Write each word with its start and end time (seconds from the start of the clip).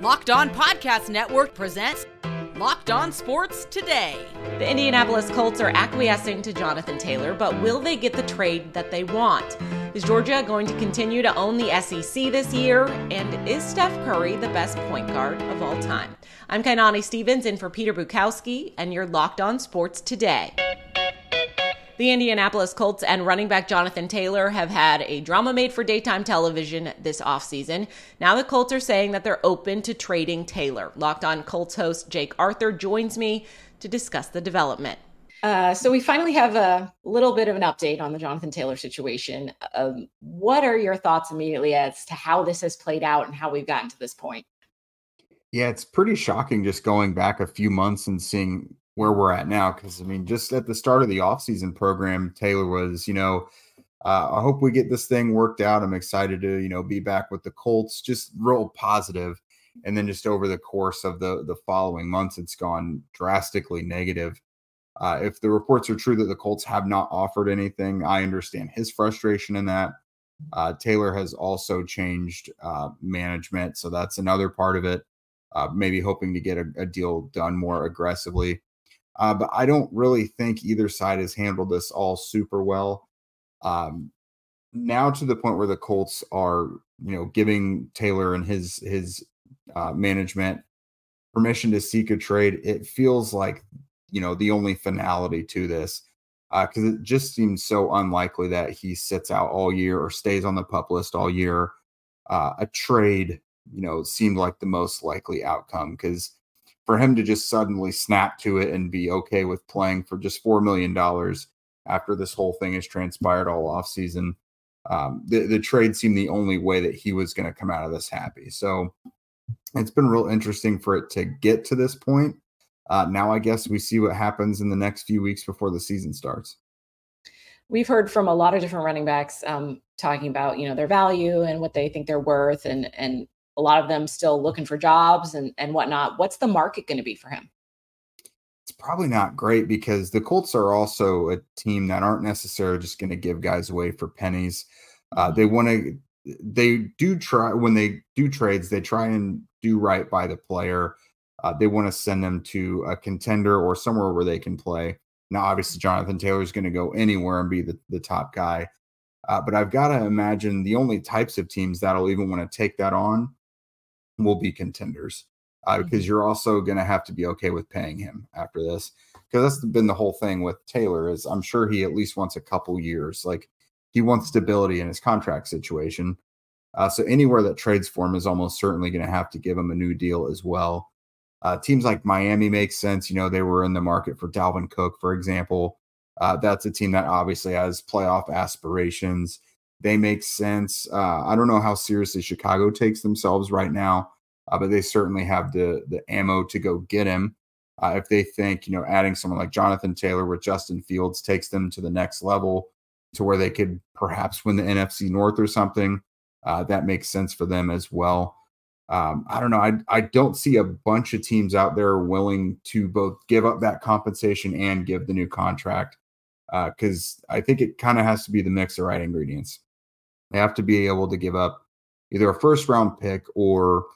Locked 0.00 0.30
On 0.30 0.48
Podcast 0.48 1.10
Network 1.10 1.52
presents 1.52 2.06
Locked 2.56 2.90
On 2.90 3.12
Sports 3.12 3.66
Today. 3.66 4.16
The 4.58 4.66
Indianapolis 4.66 5.28
Colts 5.28 5.60
are 5.60 5.68
acquiescing 5.74 6.40
to 6.40 6.54
Jonathan 6.54 6.96
Taylor, 6.96 7.34
but 7.34 7.60
will 7.60 7.80
they 7.80 7.96
get 7.96 8.14
the 8.14 8.22
trade 8.22 8.72
that 8.72 8.90
they 8.90 9.04
want? 9.04 9.58
Is 9.92 10.02
Georgia 10.02 10.42
going 10.46 10.66
to 10.68 10.78
continue 10.78 11.20
to 11.20 11.34
own 11.34 11.58
the 11.58 11.78
SEC 11.82 12.32
this 12.32 12.54
year? 12.54 12.86
And 13.10 13.46
is 13.46 13.62
Steph 13.62 13.92
Curry 14.06 14.36
the 14.36 14.48
best 14.48 14.78
point 14.88 15.08
guard 15.08 15.42
of 15.42 15.62
all 15.62 15.78
time? 15.82 16.16
I'm 16.48 16.62
Kainani 16.62 17.04
Stevens 17.04 17.44
in 17.44 17.58
for 17.58 17.68
Peter 17.68 17.92
Bukowski, 17.92 18.72
and 18.78 18.94
you're 18.94 19.06
Locked 19.06 19.42
On 19.42 19.58
Sports 19.58 20.00
Today. 20.00 20.54
The 22.00 22.12
Indianapolis 22.12 22.72
Colts 22.72 23.02
and 23.02 23.26
running 23.26 23.46
back 23.46 23.68
Jonathan 23.68 24.08
Taylor 24.08 24.48
have 24.48 24.70
had 24.70 25.02
a 25.02 25.20
drama 25.20 25.52
made 25.52 25.70
for 25.70 25.84
daytime 25.84 26.24
television 26.24 26.94
this 26.98 27.20
offseason. 27.20 27.88
Now 28.18 28.36
the 28.36 28.42
Colts 28.42 28.72
are 28.72 28.80
saying 28.80 29.10
that 29.10 29.22
they're 29.22 29.44
open 29.44 29.82
to 29.82 29.92
trading 29.92 30.46
Taylor. 30.46 30.92
Locked 30.96 31.26
on 31.26 31.42
Colts 31.42 31.74
host 31.74 32.08
Jake 32.08 32.32
Arthur 32.38 32.72
joins 32.72 33.18
me 33.18 33.44
to 33.80 33.88
discuss 33.88 34.28
the 34.28 34.40
development. 34.40 34.98
Uh, 35.42 35.74
so 35.74 35.90
we 35.90 36.00
finally 36.00 36.32
have 36.32 36.56
a 36.56 36.90
little 37.04 37.34
bit 37.34 37.48
of 37.48 37.56
an 37.56 37.60
update 37.60 38.00
on 38.00 38.14
the 38.14 38.18
Jonathan 38.18 38.50
Taylor 38.50 38.76
situation. 38.76 39.52
Um, 39.74 40.08
what 40.20 40.64
are 40.64 40.78
your 40.78 40.96
thoughts 40.96 41.30
immediately 41.30 41.74
as 41.74 42.06
to 42.06 42.14
how 42.14 42.42
this 42.44 42.62
has 42.62 42.76
played 42.76 43.02
out 43.02 43.26
and 43.26 43.34
how 43.34 43.50
we've 43.50 43.66
gotten 43.66 43.90
to 43.90 43.98
this 43.98 44.14
point? 44.14 44.46
Yeah, 45.52 45.68
it's 45.68 45.84
pretty 45.84 46.14
shocking 46.14 46.64
just 46.64 46.82
going 46.82 47.12
back 47.12 47.40
a 47.40 47.46
few 47.46 47.68
months 47.68 48.06
and 48.06 48.22
seeing 48.22 48.74
where 49.00 49.12
we're 49.12 49.32
at 49.32 49.48
now. 49.48 49.72
Because 49.72 50.02
I 50.02 50.04
mean, 50.04 50.26
just 50.26 50.52
at 50.52 50.66
the 50.66 50.74
start 50.74 51.02
of 51.02 51.08
the 51.08 51.18
offseason 51.18 51.74
program, 51.74 52.34
Taylor 52.36 52.66
was, 52.66 53.08
you 53.08 53.14
know, 53.14 53.48
uh, 54.04 54.28
I 54.30 54.42
hope 54.42 54.60
we 54.60 54.70
get 54.70 54.90
this 54.90 55.06
thing 55.06 55.32
worked 55.32 55.62
out. 55.62 55.82
I'm 55.82 55.94
excited 55.94 56.42
to, 56.42 56.58
you 56.58 56.68
know, 56.68 56.82
be 56.82 57.00
back 57.00 57.30
with 57.30 57.42
the 57.42 57.50
Colts. 57.50 58.02
Just 58.02 58.32
real 58.38 58.68
positive. 58.68 59.40
And 59.86 59.96
then 59.96 60.06
just 60.06 60.26
over 60.26 60.46
the 60.46 60.58
course 60.58 61.02
of 61.02 61.18
the 61.18 61.44
the 61.46 61.56
following 61.64 62.10
months, 62.10 62.36
it's 62.36 62.54
gone 62.54 63.02
drastically 63.14 63.80
negative. 63.80 64.38
Uh, 65.00 65.18
if 65.22 65.40
the 65.40 65.48
reports 65.48 65.88
are 65.88 65.96
true 65.96 66.16
that 66.16 66.24
the 66.24 66.36
Colts 66.36 66.64
have 66.64 66.86
not 66.86 67.08
offered 67.10 67.48
anything, 67.48 68.04
I 68.04 68.22
understand 68.22 68.70
his 68.74 68.90
frustration 68.90 69.56
in 69.56 69.64
that. 69.64 69.92
Uh, 70.52 70.74
Taylor 70.74 71.14
has 71.14 71.32
also 71.32 71.84
changed 71.84 72.50
uh, 72.62 72.90
management, 73.00 73.78
so 73.78 73.88
that's 73.88 74.18
another 74.18 74.50
part 74.50 74.76
of 74.76 74.84
it. 74.84 75.02
Uh, 75.52 75.68
maybe 75.72 76.00
hoping 76.00 76.34
to 76.34 76.40
get 76.40 76.58
a, 76.58 76.64
a, 76.76 76.86
deal 76.86 77.22
done 77.32 77.56
more 77.56 77.86
aggressively. 77.86 78.60
Uh, 79.18 79.34
but 79.34 79.50
I 79.52 79.66
don't 79.66 79.90
really 79.92 80.26
think 80.26 80.64
either 80.64 80.88
side 80.88 81.18
has 81.18 81.34
handled 81.34 81.70
this 81.70 81.90
all 81.90 82.16
super 82.16 82.62
well. 82.62 83.08
Um, 83.62 84.10
now 84.72 85.10
to 85.10 85.24
the 85.24 85.36
point 85.36 85.58
where 85.58 85.66
the 85.66 85.76
Colts 85.76 86.24
are, 86.32 86.68
you 87.04 87.16
know, 87.16 87.26
giving 87.26 87.90
Taylor 87.94 88.34
and 88.34 88.46
his 88.46 88.76
his 88.76 89.24
uh, 89.74 89.92
management 89.92 90.62
permission 91.32 91.70
to 91.72 91.80
seek 91.80 92.10
a 92.10 92.16
trade. 92.16 92.60
It 92.64 92.86
feels 92.86 93.32
like 93.32 93.64
you 94.10 94.20
know 94.20 94.34
the 94.34 94.50
only 94.50 94.74
finality 94.74 95.44
to 95.44 95.66
this 95.66 96.02
because 96.50 96.84
uh, 96.84 96.94
it 96.94 97.02
just 97.02 97.34
seems 97.34 97.64
so 97.64 97.94
unlikely 97.94 98.48
that 98.48 98.70
he 98.70 98.94
sits 98.94 99.30
out 99.30 99.50
all 99.50 99.72
year 99.72 100.00
or 100.00 100.10
stays 100.10 100.44
on 100.44 100.54
the 100.54 100.64
pup 100.64 100.90
list 100.90 101.14
all 101.14 101.30
year. 101.30 101.70
Uh, 102.28 102.52
a 102.58 102.66
trade, 102.66 103.40
you 103.72 103.80
know, 103.80 104.02
seemed 104.02 104.36
like 104.36 104.58
the 104.58 104.66
most 104.66 105.02
likely 105.02 105.44
outcome 105.44 105.92
because 105.92 106.32
for 106.86 106.98
him 106.98 107.14
to 107.16 107.22
just 107.22 107.48
suddenly 107.48 107.92
snap 107.92 108.38
to 108.38 108.58
it 108.58 108.72
and 108.72 108.90
be 108.90 109.10
okay 109.10 109.44
with 109.44 109.66
playing 109.68 110.04
for 110.04 110.18
just 110.18 110.42
four 110.42 110.60
million 110.60 110.94
dollars 110.94 111.48
after 111.86 112.14
this 112.14 112.32
whole 112.32 112.54
thing 112.54 112.74
has 112.74 112.86
transpired 112.86 113.48
all 113.48 113.68
off 113.68 113.86
season, 113.86 114.36
um, 114.88 115.22
the 115.26 115.46
the 115.46 115.58
trade 115.58 115.96
seemed 115.96 116.16
the 116.16 116.28
only 116.28 116.58
way 116.58 116.80
that 116.80 116.94
he 116.94 117.12
was 117.12 117.34
going 117.34 117.46
to 117.46 117.58
come 117.58 117.70
out 117.70 117.84
of 117.84 117.92
this 117.92 118.08
happy. 118.08 118.48
So 118.50 118.94
it's 119.74 119.90
been 119.90 120.08
real 120.08 120.28
interesting 120.28 120.78
for 120.78 120.96
it 120.96 121.10
to 121.10 121.24
get 121.24 121.64
to 121.66 121.74
this 121.74 121.94
point. 121.94 122.36
Uh, 122.88 123.06
now 123.08 123.32
I 123.32 123.38
guess 123.38 123.68
we 123.68 123.78
see 123.78 124.00
what 124.00 124.16
happens 124.16 124.60
in 124.60 124.70
the 124.70 124.76
next 124.76 125.04
few 125.04 125.22
weeks 125.22 125.44
before 125.44 125.70
the 125.70 125.80
season 125.80 126.12
starts. 126.12 126.56
We've 127.68 127.86
heard 127.86 128.10
from 128.10 128.26
a 128.26 128.34
lot 128.34 128.54
of 128.54 128.60
different 128.60 128.84
running 128.84 129.04
backs 129.04 129.44
um, 129.46 129.80
talking 129.96 130.28
about 130.28 130.58
you 130.58 130.68
know 130.68 130.74
their 130.74 130.88
value 130.88 131.42
and 131.42 131.60
what 131.60 131.74
they 131.74 131.88
think 131.88 132.06
they're 132.06 132.20
worth, 132.20 132.64
and 132.64 132.92
and 132.94 133.28
a 133.56 133.62
lot 133.62 133.82
of 133.82 133.88
them 133.88 134.06
still 134.06 134.42
looking 134.42 134.64
for 134.64 134.78
jobs 134.78 135.34
and, 135.34 135.52
and 135.58 135.74
whatnot. 135.74 136.18
What's 136.18 136.38
the 136.38 136.46
market 136.46 136.86
going 136.86 136.98
to 136.98 137.04
be 137.04 137.14
for 137.14 137.28
him? 137.28 137.50
It's 138.62 138.72
probably 138.72 139.08
not 139.08 139.36
great 139.36 139.68
because 139.68 140.10
the 140.10 140.20
Colts 140.20 140.54
are 140.54 140.72
also 140.72 141.30
a 141.30 141.38
team 141.56 141.88
that 141.88 142.02
aren't 142.02 142.22
necessarily 142.22 142.78
just 142.78 142.98
going 142.98 143.10
to 143.10 143.16
give 143.16 143.40
guys 143.40 143.70
away 143.70 143.90
for 143.90 144.08
pennies. 144.08 144.66
Uh, 145.16 145.30
they 145.30 145.42
mm-hmm. 145.42 145.54
want 145.54 145.68
to, 145.68 145.98
they 146.42 146.76
do 146.98 147.18
try 147.18 147.52
when 147.52 147.74
they 147.74 148.02
do 148.14 148.28
trades, 148.28 148.68
they 148.68 148.80
try 148.80 149.06
and 149.06 149.42
do 149.62 149.78
right 149.78 150.08
by 150.08 150.26
the 150.26 150.36
player. 150.36 150.94
Uh, 151.42 151.52
they 151.52 151.66
want 151.66 151.86
to 151.88 151.92
send 151.92 152.22
them 152.22 152.42
to 152.42 152.84
a 152.84 152.96
contender 152.96 153.60
or 153.60 153.74
somewhere 153.74 154.12
where 154.12 154.24
they 154.24 154.38
can 154.38 154.56
play. 154.56 154.98
Now, 155.30 155.40
obviously, 155.40 155.78
Jonathan 155.78 156.18
Taylor 156.18 156.42
is 156.42 156.52
going 156.52 156.64
to 156.64 156.70
go 156.70 156.90
anywhere 156.90 157.40
and 157.40 157.48
be 157.48 157.62
the, 157.62 157.78
the 157.88 158.00
top 158.00 158.34
guy. 158.34 158.68
Uh, 159.28 159.40
but 159.40 159.54
I've 159.54 159.70
got 159.70 159.88
to 159.88 160.04
imagine 160.04 160.62
the 160.62 160.76
only 160.76 161.00
types 161.00 161.38
of 161.38 161.48
teams 161.48 161.80
that'll 161.80 162.10
even 162.10 162.30
want 162.30 162.50
to 162.50 162.56
take 162.56 162.76
that 162.78 162.92
on 162.92 163.34
will 164.24 164.38
be 164.38 164.52
contenders 164.52 165.24
uh, 165.66 165.74
mm-hmm. 165.74 165.82
because 165.84 166.06
you're 166.06 166.26
also 166.26 166.60
going 166.60 166.78
to 166.78 166.84
have 166.84 167.04
to 167.04 167.12
be 167.12 167.26
okay 167.26 167.50
with 167.50 167.68
paying 167.68 167.98
him 167.98 168.26
after 168.34 168.62
this 168.62 168.92
because 169.30 169.60
that's 169.60 169.64
been 169.66 169.86
the 169.86 169.94
whole 169.94 170.12
thing 170.14 170.42
with 170.42 170.64
Taylor 170.66 171.08
is 171.10 171.26
I'm 171.26 171.42
sure 171.42 171.68
he 171.68 171.84
at 171.84 171.94
least 171.94 172.16
wants 172.16 172.36
a 172.36 172.40
couple 172.40 172.78
years 172.80 173.24
like 173.24 173.48
he 173.90 174.00
wants 174.00 174.28
stability 174.28 174.80
in 174.80 174.88
his 174.88 175.00
contract 175.00 175.48
situation 175.48 176.16
uh, 176.74 176.88
so 176.88 177.02
anywhere 177.04 177.42
that 177.42 177.56
trades 177.56 177.88
for 177.88 178.06
him 178.06 178.14
is 178.14 178.26
almost 178.26 178.60
certainly 178.60 178.90
going 178.90 179.04
to 179.04 179.10
have 179.10 179.30
to 179.30 179.38
give 179.38 179.58
him 179.58 179.70
a 179.70 179.76
new 179.76 179.94
deal 179.94 180.26
as 180.26 180.44
well 180.44 180.90
uh, 181.42 181.56
teams 181.58 181.84
like 181.84 182.04
Miami 182.04 182.48
make 182.48 182.72
sense 182.72 183.10
you 183.10 183.16
know 183.16 183.28
they 183.28 183.42
were 183.42 183.64
in 183.64 183.74
the 183.74 183.80
market 183.80 184.18
for 184.18 184.28
Dalvin 184.28 184.70
Cook 184.70 184.94
for 185.00 185.12
example 185.12 185.78
uh, 186.20 186.36
that's 186.36 186.66
a 186.66 186.70
team 186.70 186.92
that 186.92 187.06
obviously 187.06 187.54
has 187.54 187.82
playoff 187.82 188.30
aspirations 188.30 189.40
they 189.80 189.96
make 189.96 190.22
sense. 190.22 190.86
Uh, 190.92 191.24
I 191.26 191.34
don't 191.34 191.48
know 191.48 191.60
how 191.60 191.74
seriously 191.74 192.22
Chicago 192.22 192.70
takes 192.70 193.00
themselves 193.00 193.50
right 193.50 193.72
now, 193.72 194.10
uh, 194.50 194.58
but 194.58 194.70
they 194.70 194.82
certainly 194.82 195.24
have 195.24 195.52
the 195.52 195.82
the 195.88 196.02
ammo 196.08 196.44
to 196.44 196.58
go 196.58 196.78
get 196.80 197.06
him. 197.06 197.34
Uh, 197.82 197.94
if 197.96 198.08
they 198.08 198.22
think 198.22 198.66
you 198.66 198.72
know 198.72 198.84
adding 198.86 199.14
someone 199.14 199.38
like 199.38 199.50
Jonathan 199.50 199.94
Taylor 199.94 200.26
with 200.26 200.42
Justin 200.42 200.82
Fields 200.82 201.22
takes 201.22 201.48
them 201.48 201.70
to 201.70 201.80
the 201.80 201.90
next 201.90 202.22
level, 202.22 202.68
to 203.14 203.24
where 203.24 203.38
they 203.38 203.50
could 203.50 203.80
perhaps 203.94 204.44
win 204.44 204.56
the 204.56 204.62
NFC 204.62 205.10
North 205.10 205.38
or 205.38 205.46
something, 205.46 206.00
uh, 206.44 206.62
that 206.64 206.86
makes 206.86 207.08
sense 207.08 207.32
for 207.32 207.46
them 207.46 207.70
as 207.70 207.90
well. 207.90 208.36
Um, 208.90 209.24
I 209.28 209.40
don't 209.40 209.50
know. 209.50 209.60
I 209.60 209.72
I 209.88 210.02
don't 210.02 210.36
see 210.36 210.56
a 210.56 210.64
bunch 210.64 211.14
of 211.14 211.22
teams 211.22 211.54
out 211.54 211.74
there 211.74 211.98
willing 211.98 212.58
to 212.64 212.86
both 212.88 213.18
give 213.28 213.46
up 213.46 213.60
that 213.60 213.80
compensation 213.80 214.54
and 214.54 214.84
give 214.84 215.06
the 215.06 215.14
new 215.14 215.28
contract 215.28 215.96
because 216.50 217.22
uh, 217.28 217.34
I 217.34 217.40
think 217.40 217.60
it 217.60 217.78
kind 217.78 217.98
of 217.98 218.04
has 218.04 218.24
to 218.24 218.30
be 218.30 218.42
the 218.42 218.50
mix 218.50 218.78
of 218.78 218.84
right 218.84 219.00
ingredients. 219.00 219.60
They 220.30 220.38
have 220.38 220.54
to 220.54 220.62
be 220.62 220.86
able 220.86 221.08
to 221.08 221.16
give 221.16 221.34
up 221.34 221.66
either 222.12 222.30
a 222.30 222.40
first 222.40 222.68
round 222.68 222.98
pick 222.98 223.24
or 223.34 223.86